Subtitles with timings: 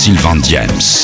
[0.00, 0.99] Sylvain James.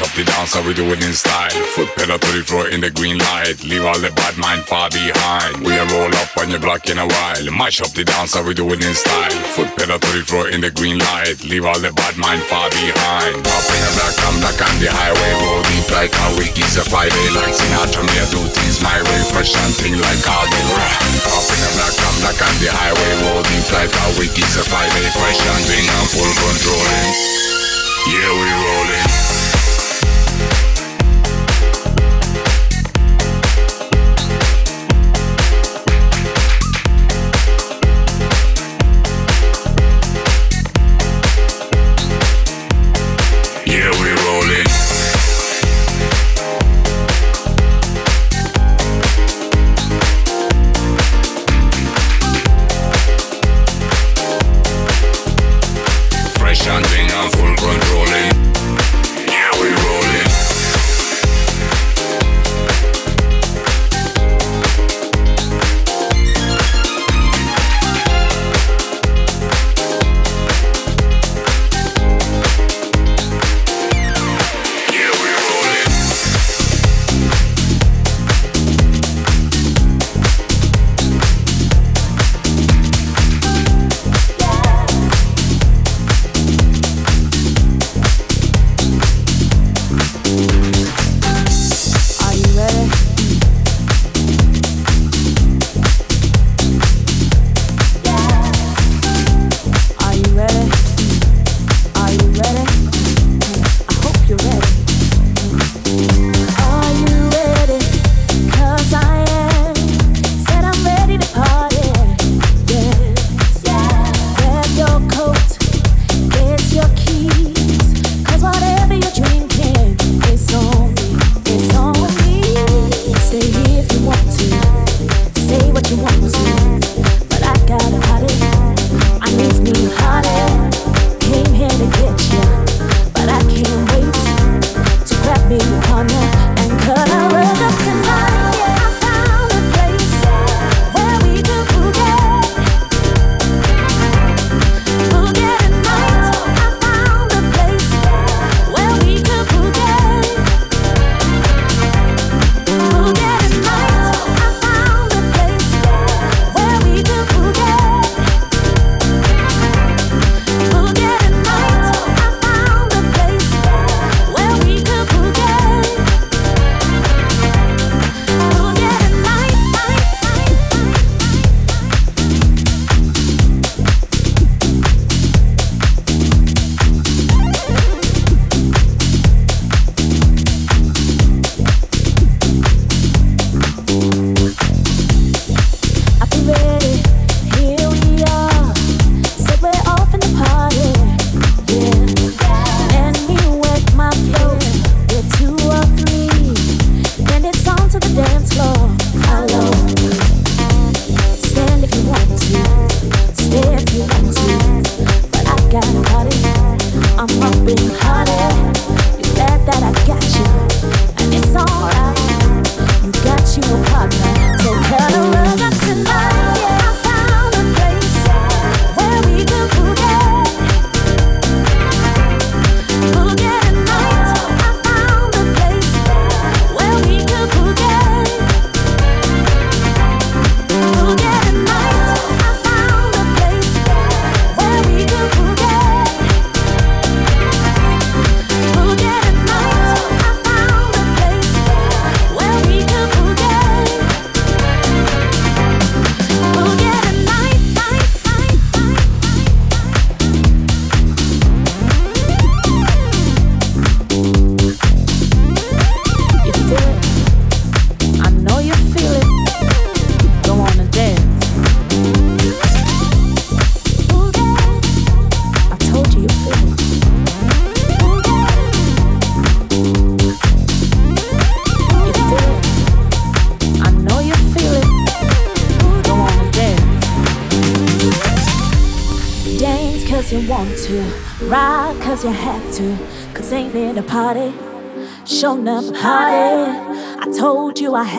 [0.00, 1.52] Up the dance, we do it in style.
[1.76, 3.60] Foot pedal to the floor in the green light.
[3.68, 5.60] Leave all the bad mind far behind.
[5.60, 7.44] We a roll up on the block in a while.
[7.52, 9.36] Mash up the dance, we do it in style.
[9.52, 11.44] Foot pedal to the floor in the green light.
[11.44, 13.44] Leave all the bad mind far behind.
[13.44, 15.32] Up in a black, I'm black on the highway.
[15.44, 17.26] Roll deep like a week is a Friday.
[17.36, 19.20] Like Sinatra, me I do things my way.
[19.36, 20.64] Fresh and thing like all day.
[21.28, 23.12] Up in a black, I'm black on the highway.
[23.28, 25.12] Roll deep like a week is a Friday.
[25.12, 27.08] Fresh and thing, I'm full controlling.
[28.08, 29.29] Yeah, we rolling.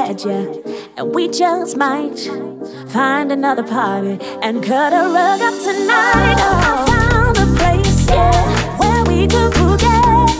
[0.07, 0.63] Had you,
[0.97, 2.17] and we just might
[2.87, 6.37] find another party and cut a rug up tonight.
[6.39, 10.30] Oh, I found a place, yeah, where we could boogie,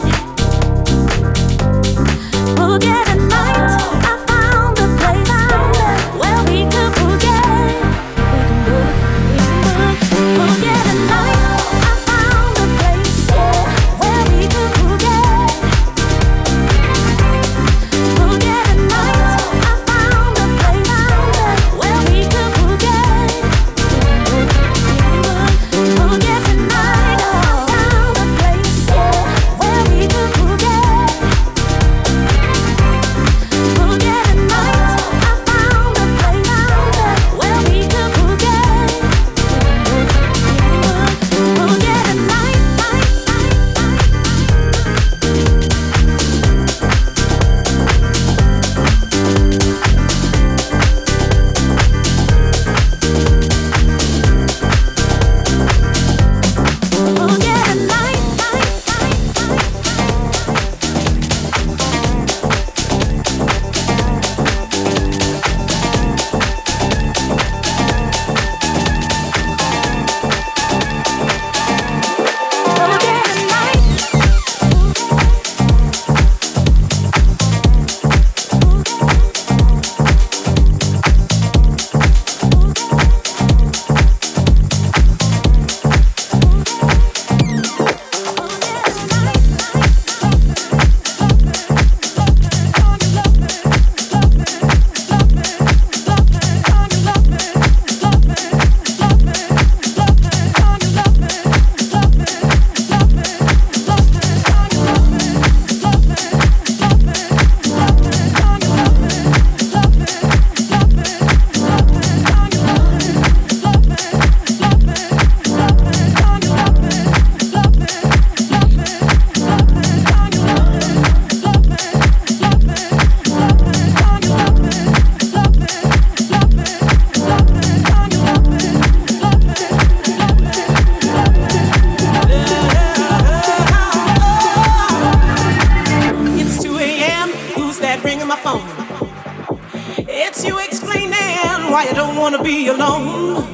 [141.72, 143.46] why you don't wanna be alone.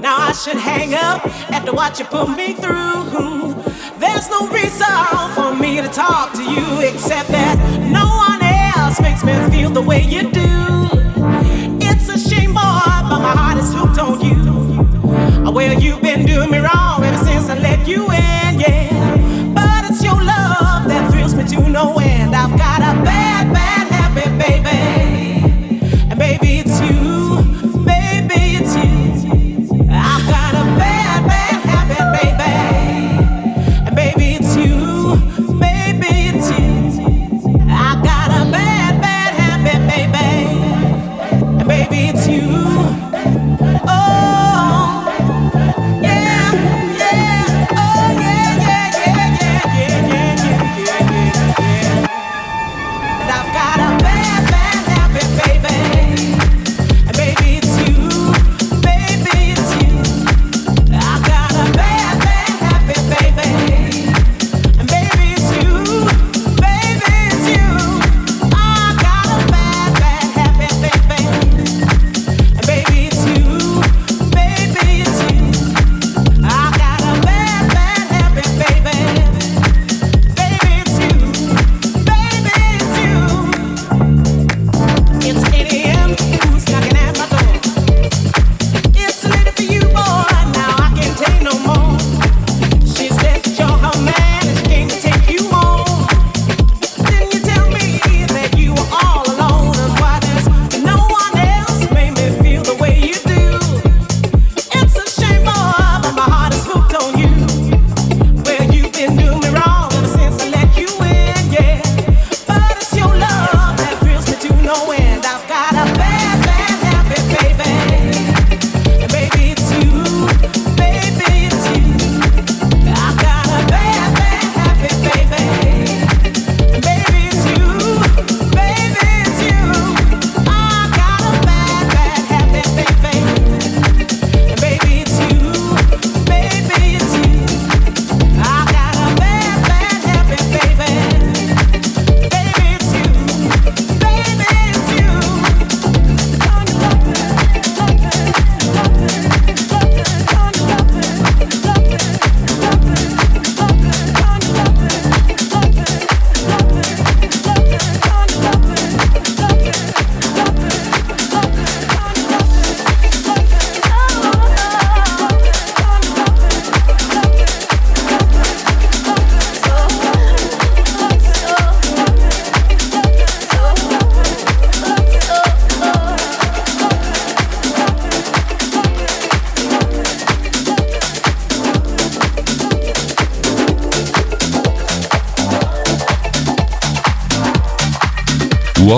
[0.00, 3.56] Now I should hang up after what you put me through.
[3.98, 4.86] There's no reason
[5.34, 7.56] for me to talk to you except that
[7.90, 10.52] no one else makes me feel the way you do.
[11.88, 15.50] It's a shame, boy, but my heart is hooked on you.
[15.50, 19.52] Well, you've been doing me wrong ever since I let you in, yeah.
[19.54, 22.36] But it's your love that thrills me to no end.
[22.36, 23.85] I've got a bad, bad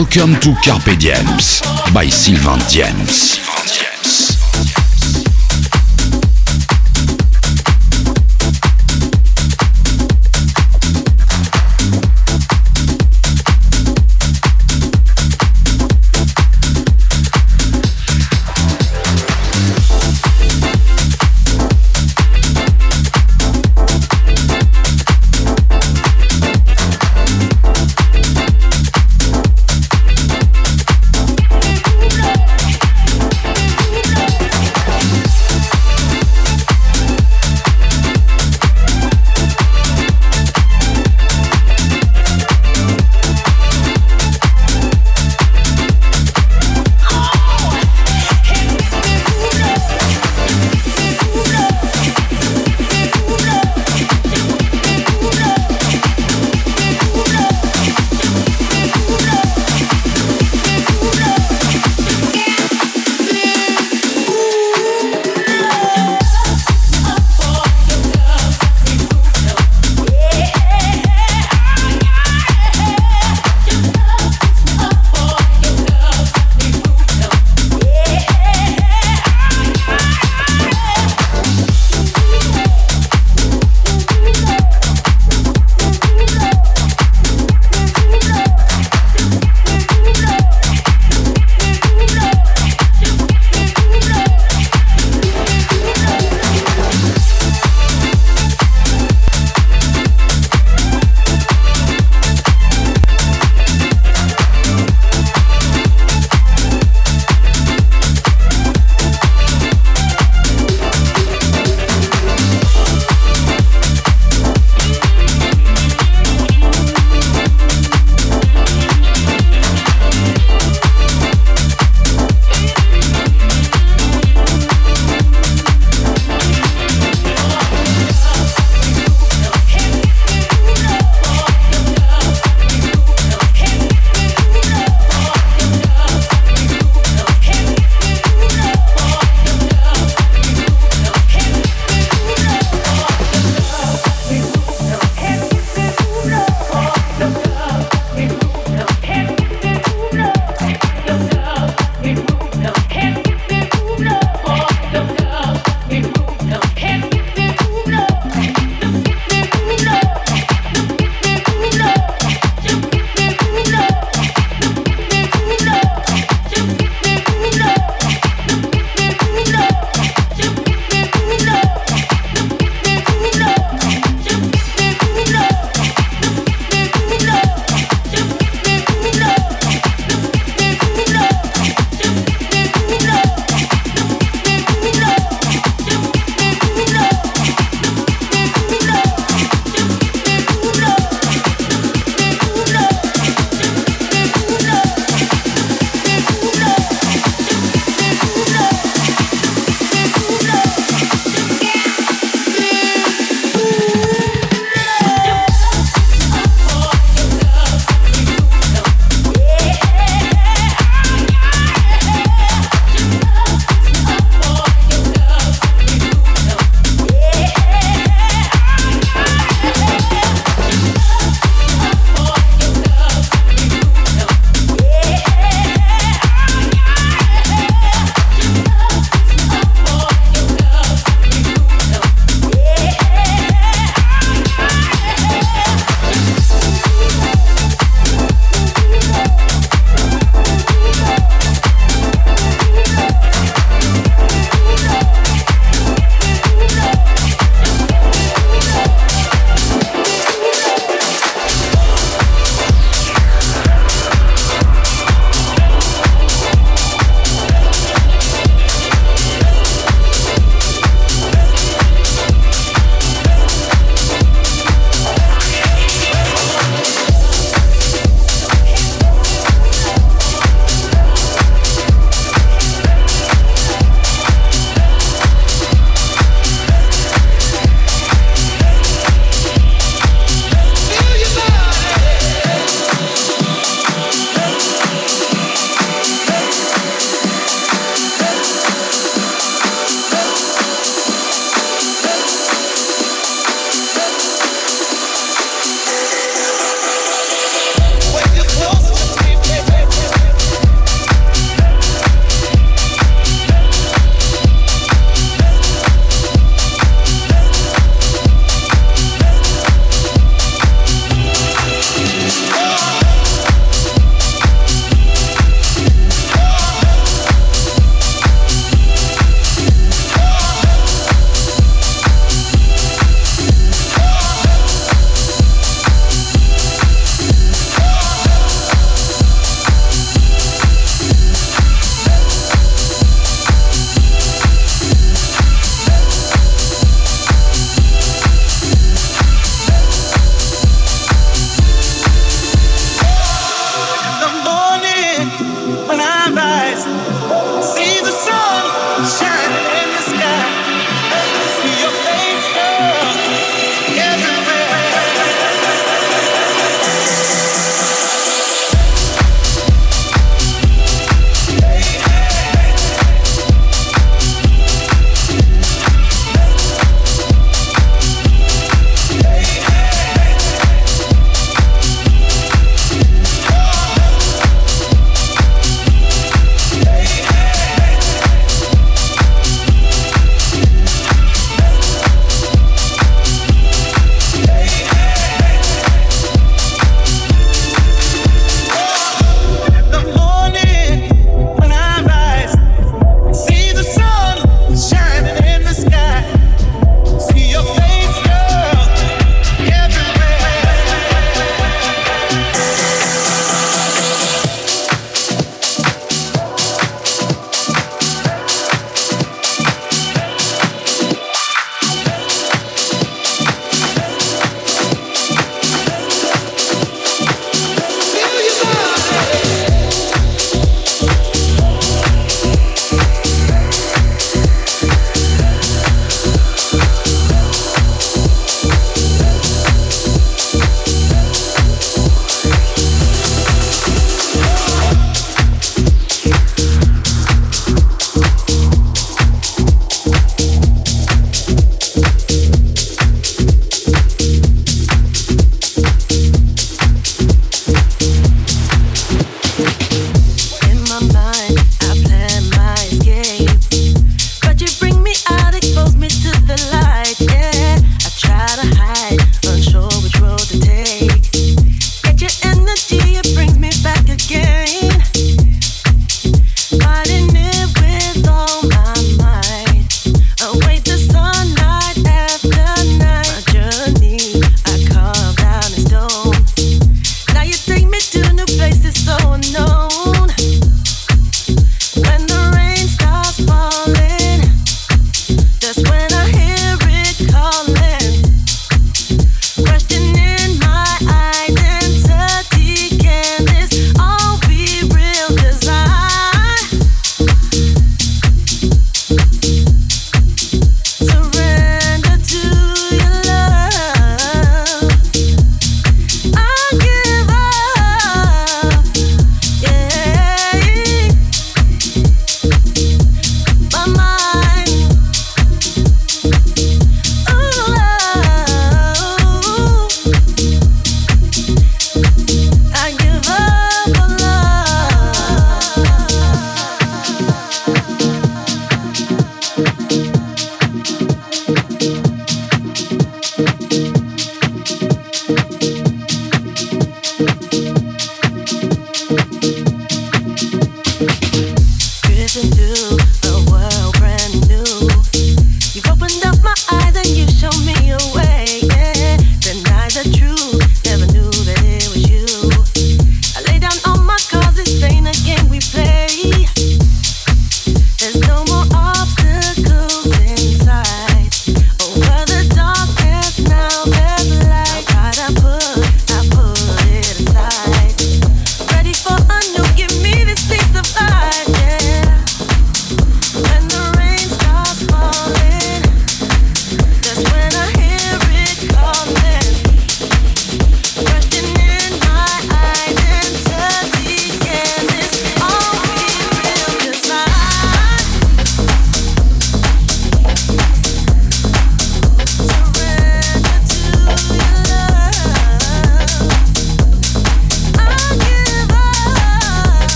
[0.00, 1.60] Welcome to Carpe Diems
[1.92, 3.49] by Sylvain Diems.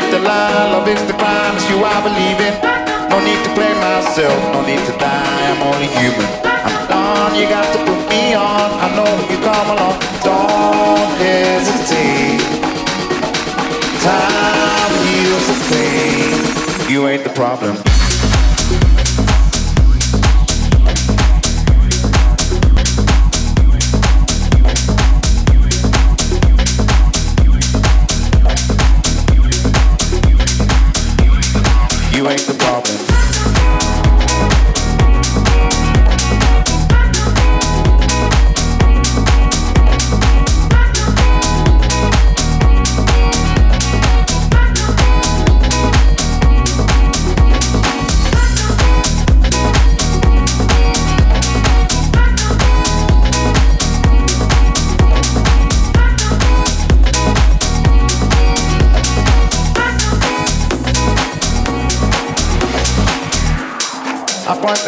[0.00, 1.54] Live the lie, love is the crime.
[1.56, 2.54] It's you I believe in.
[3.10, 5.40] No need to blame myself, no need to die.
[5.50, 6.28] I'm only human.
[6.44, 7.34] I'm done.
[7.34, 8.68] You got to put me on.
[8.84, 9.98] I know you come along.
[10.22, 12.42] Don't hesitate.
[14.06, 16.90] Time heals the pain.
[16.90, 17.97] You ain't the problem.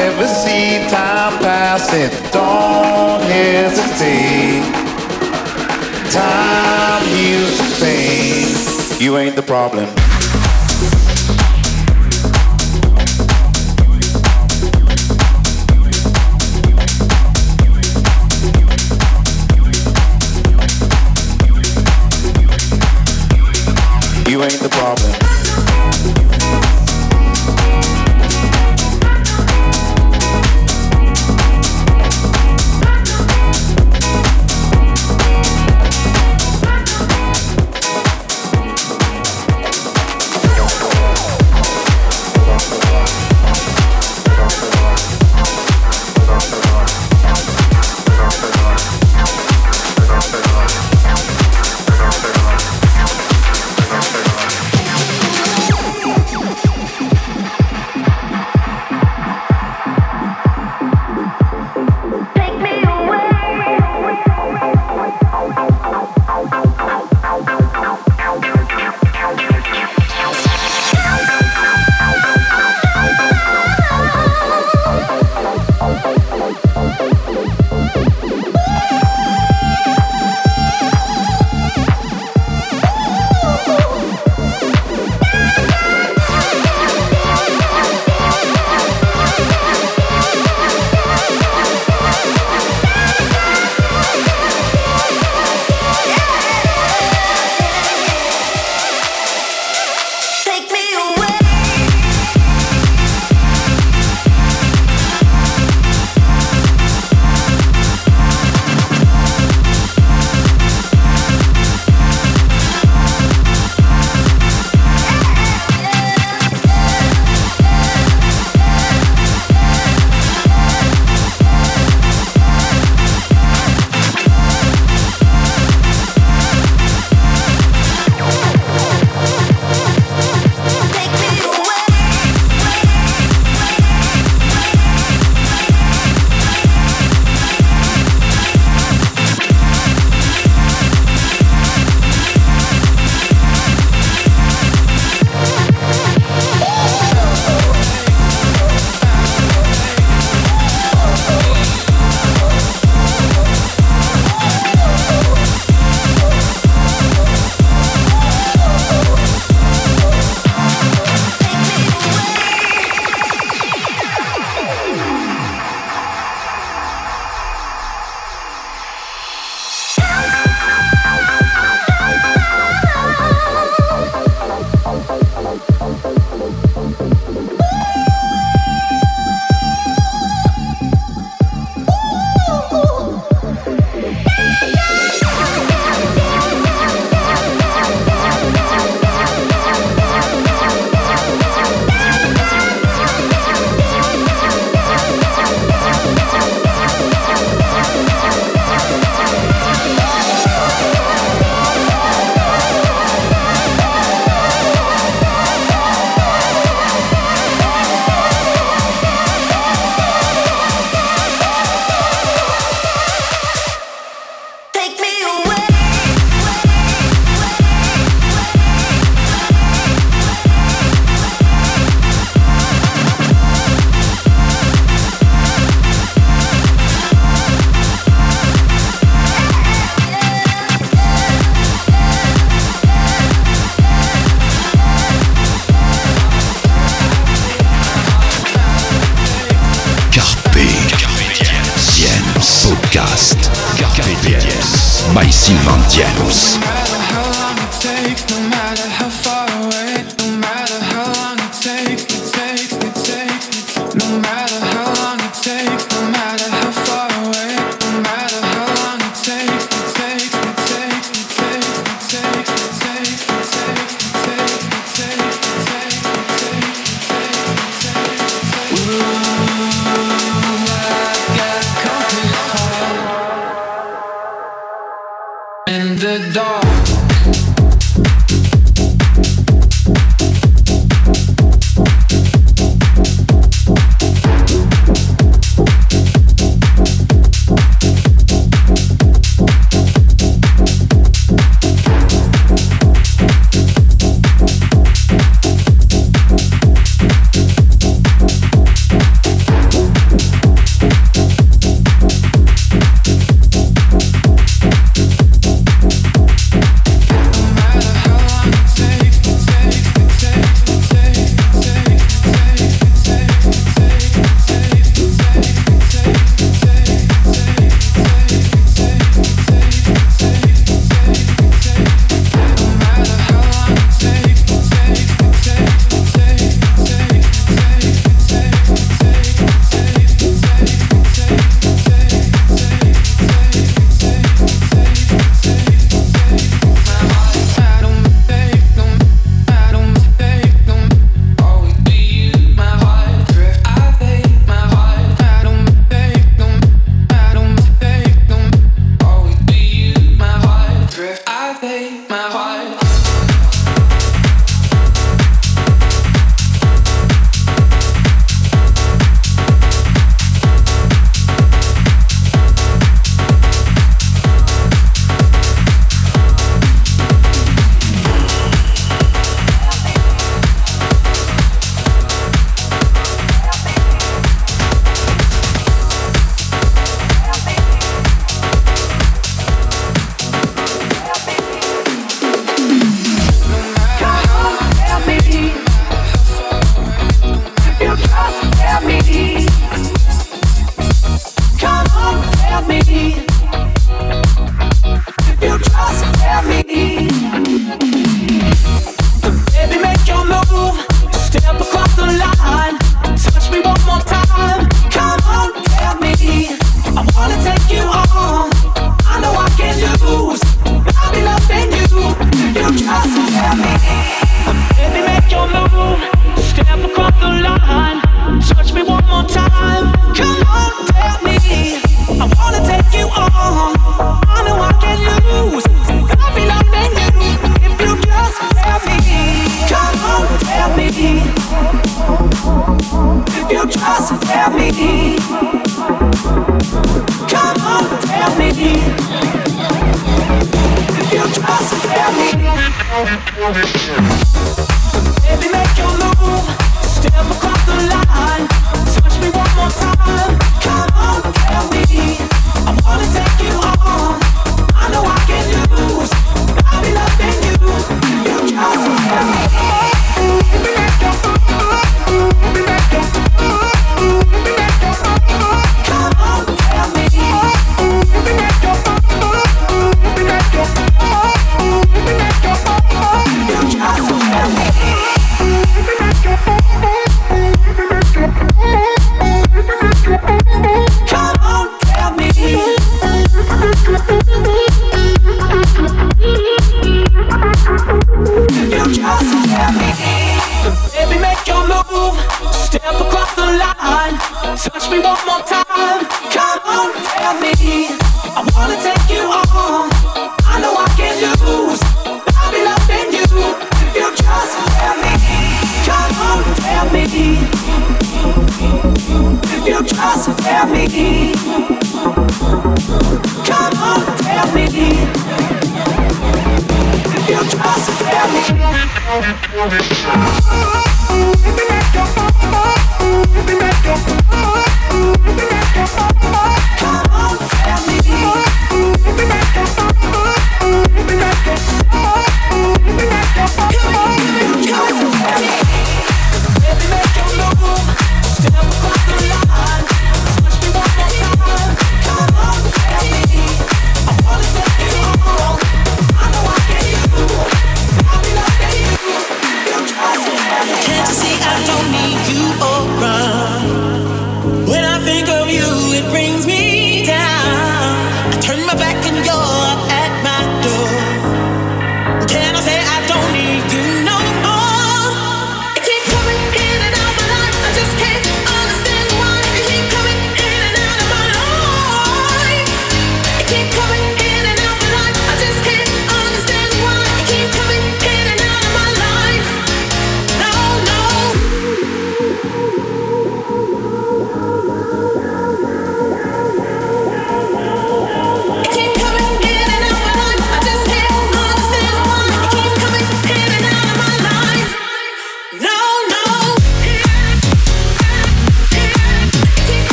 [0.00, 2.08] Never see time passing.
[2.32, 4.64] Don't hesitate.
[6.10, 8.98] Time heals the pain.
[8.98, 9.84] You ain't the problem.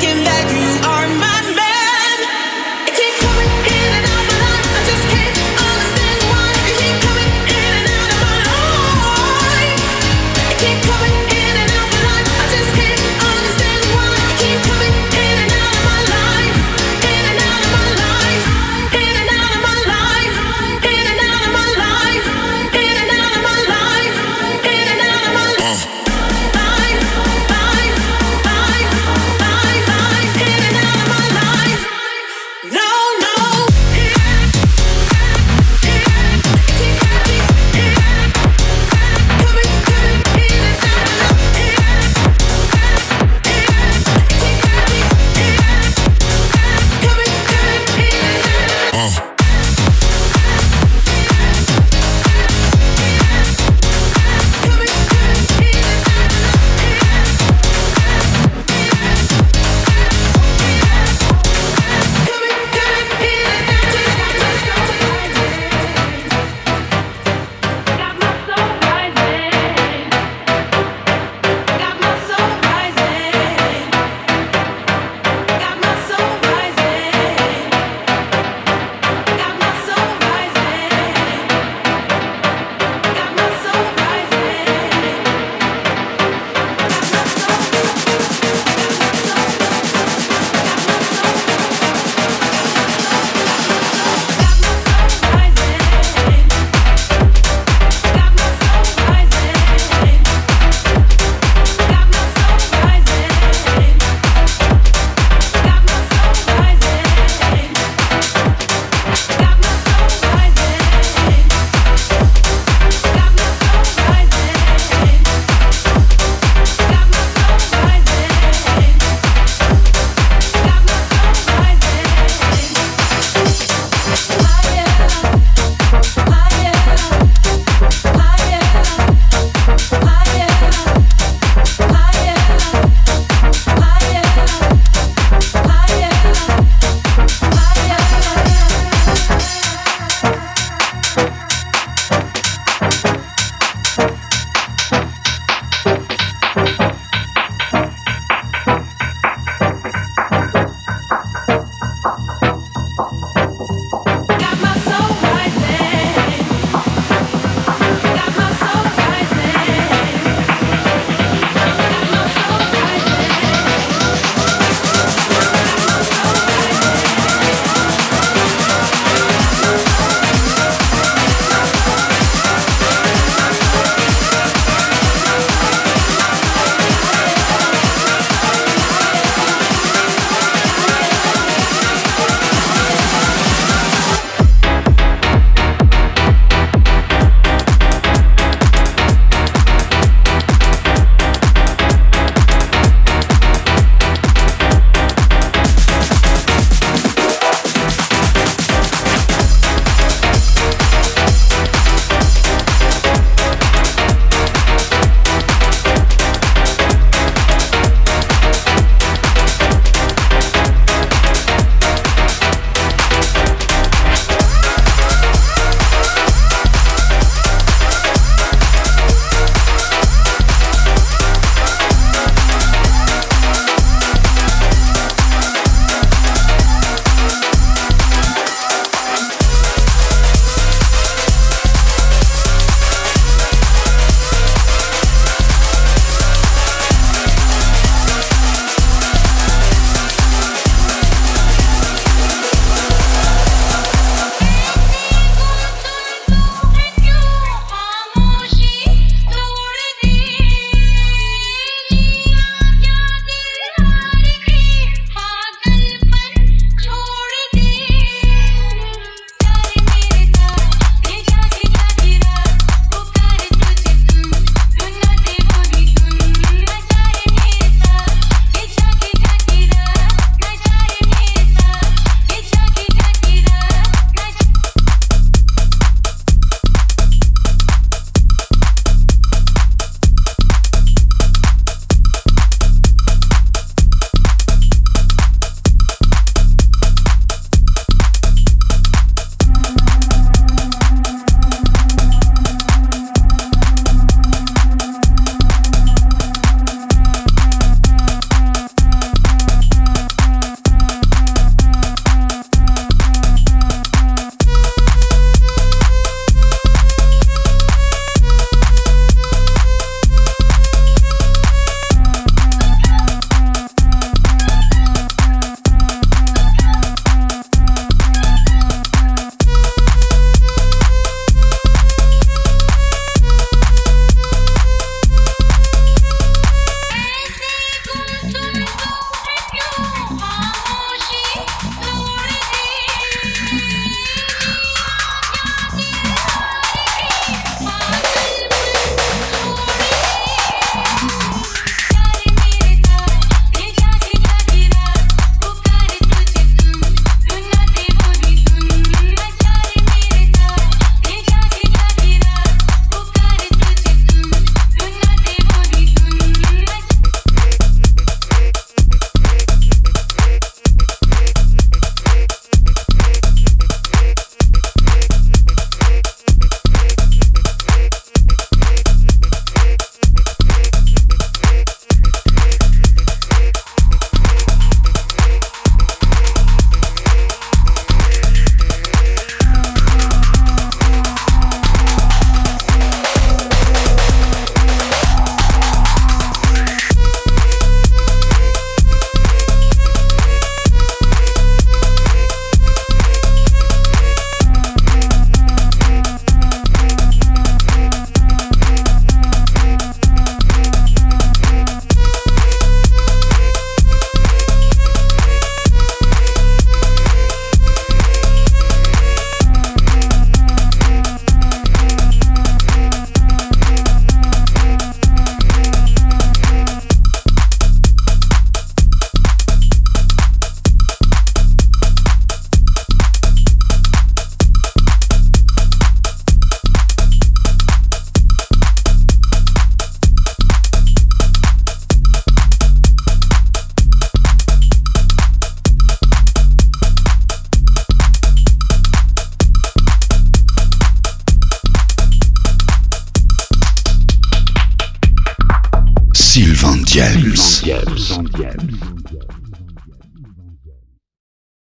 [0.00, 0.21] Life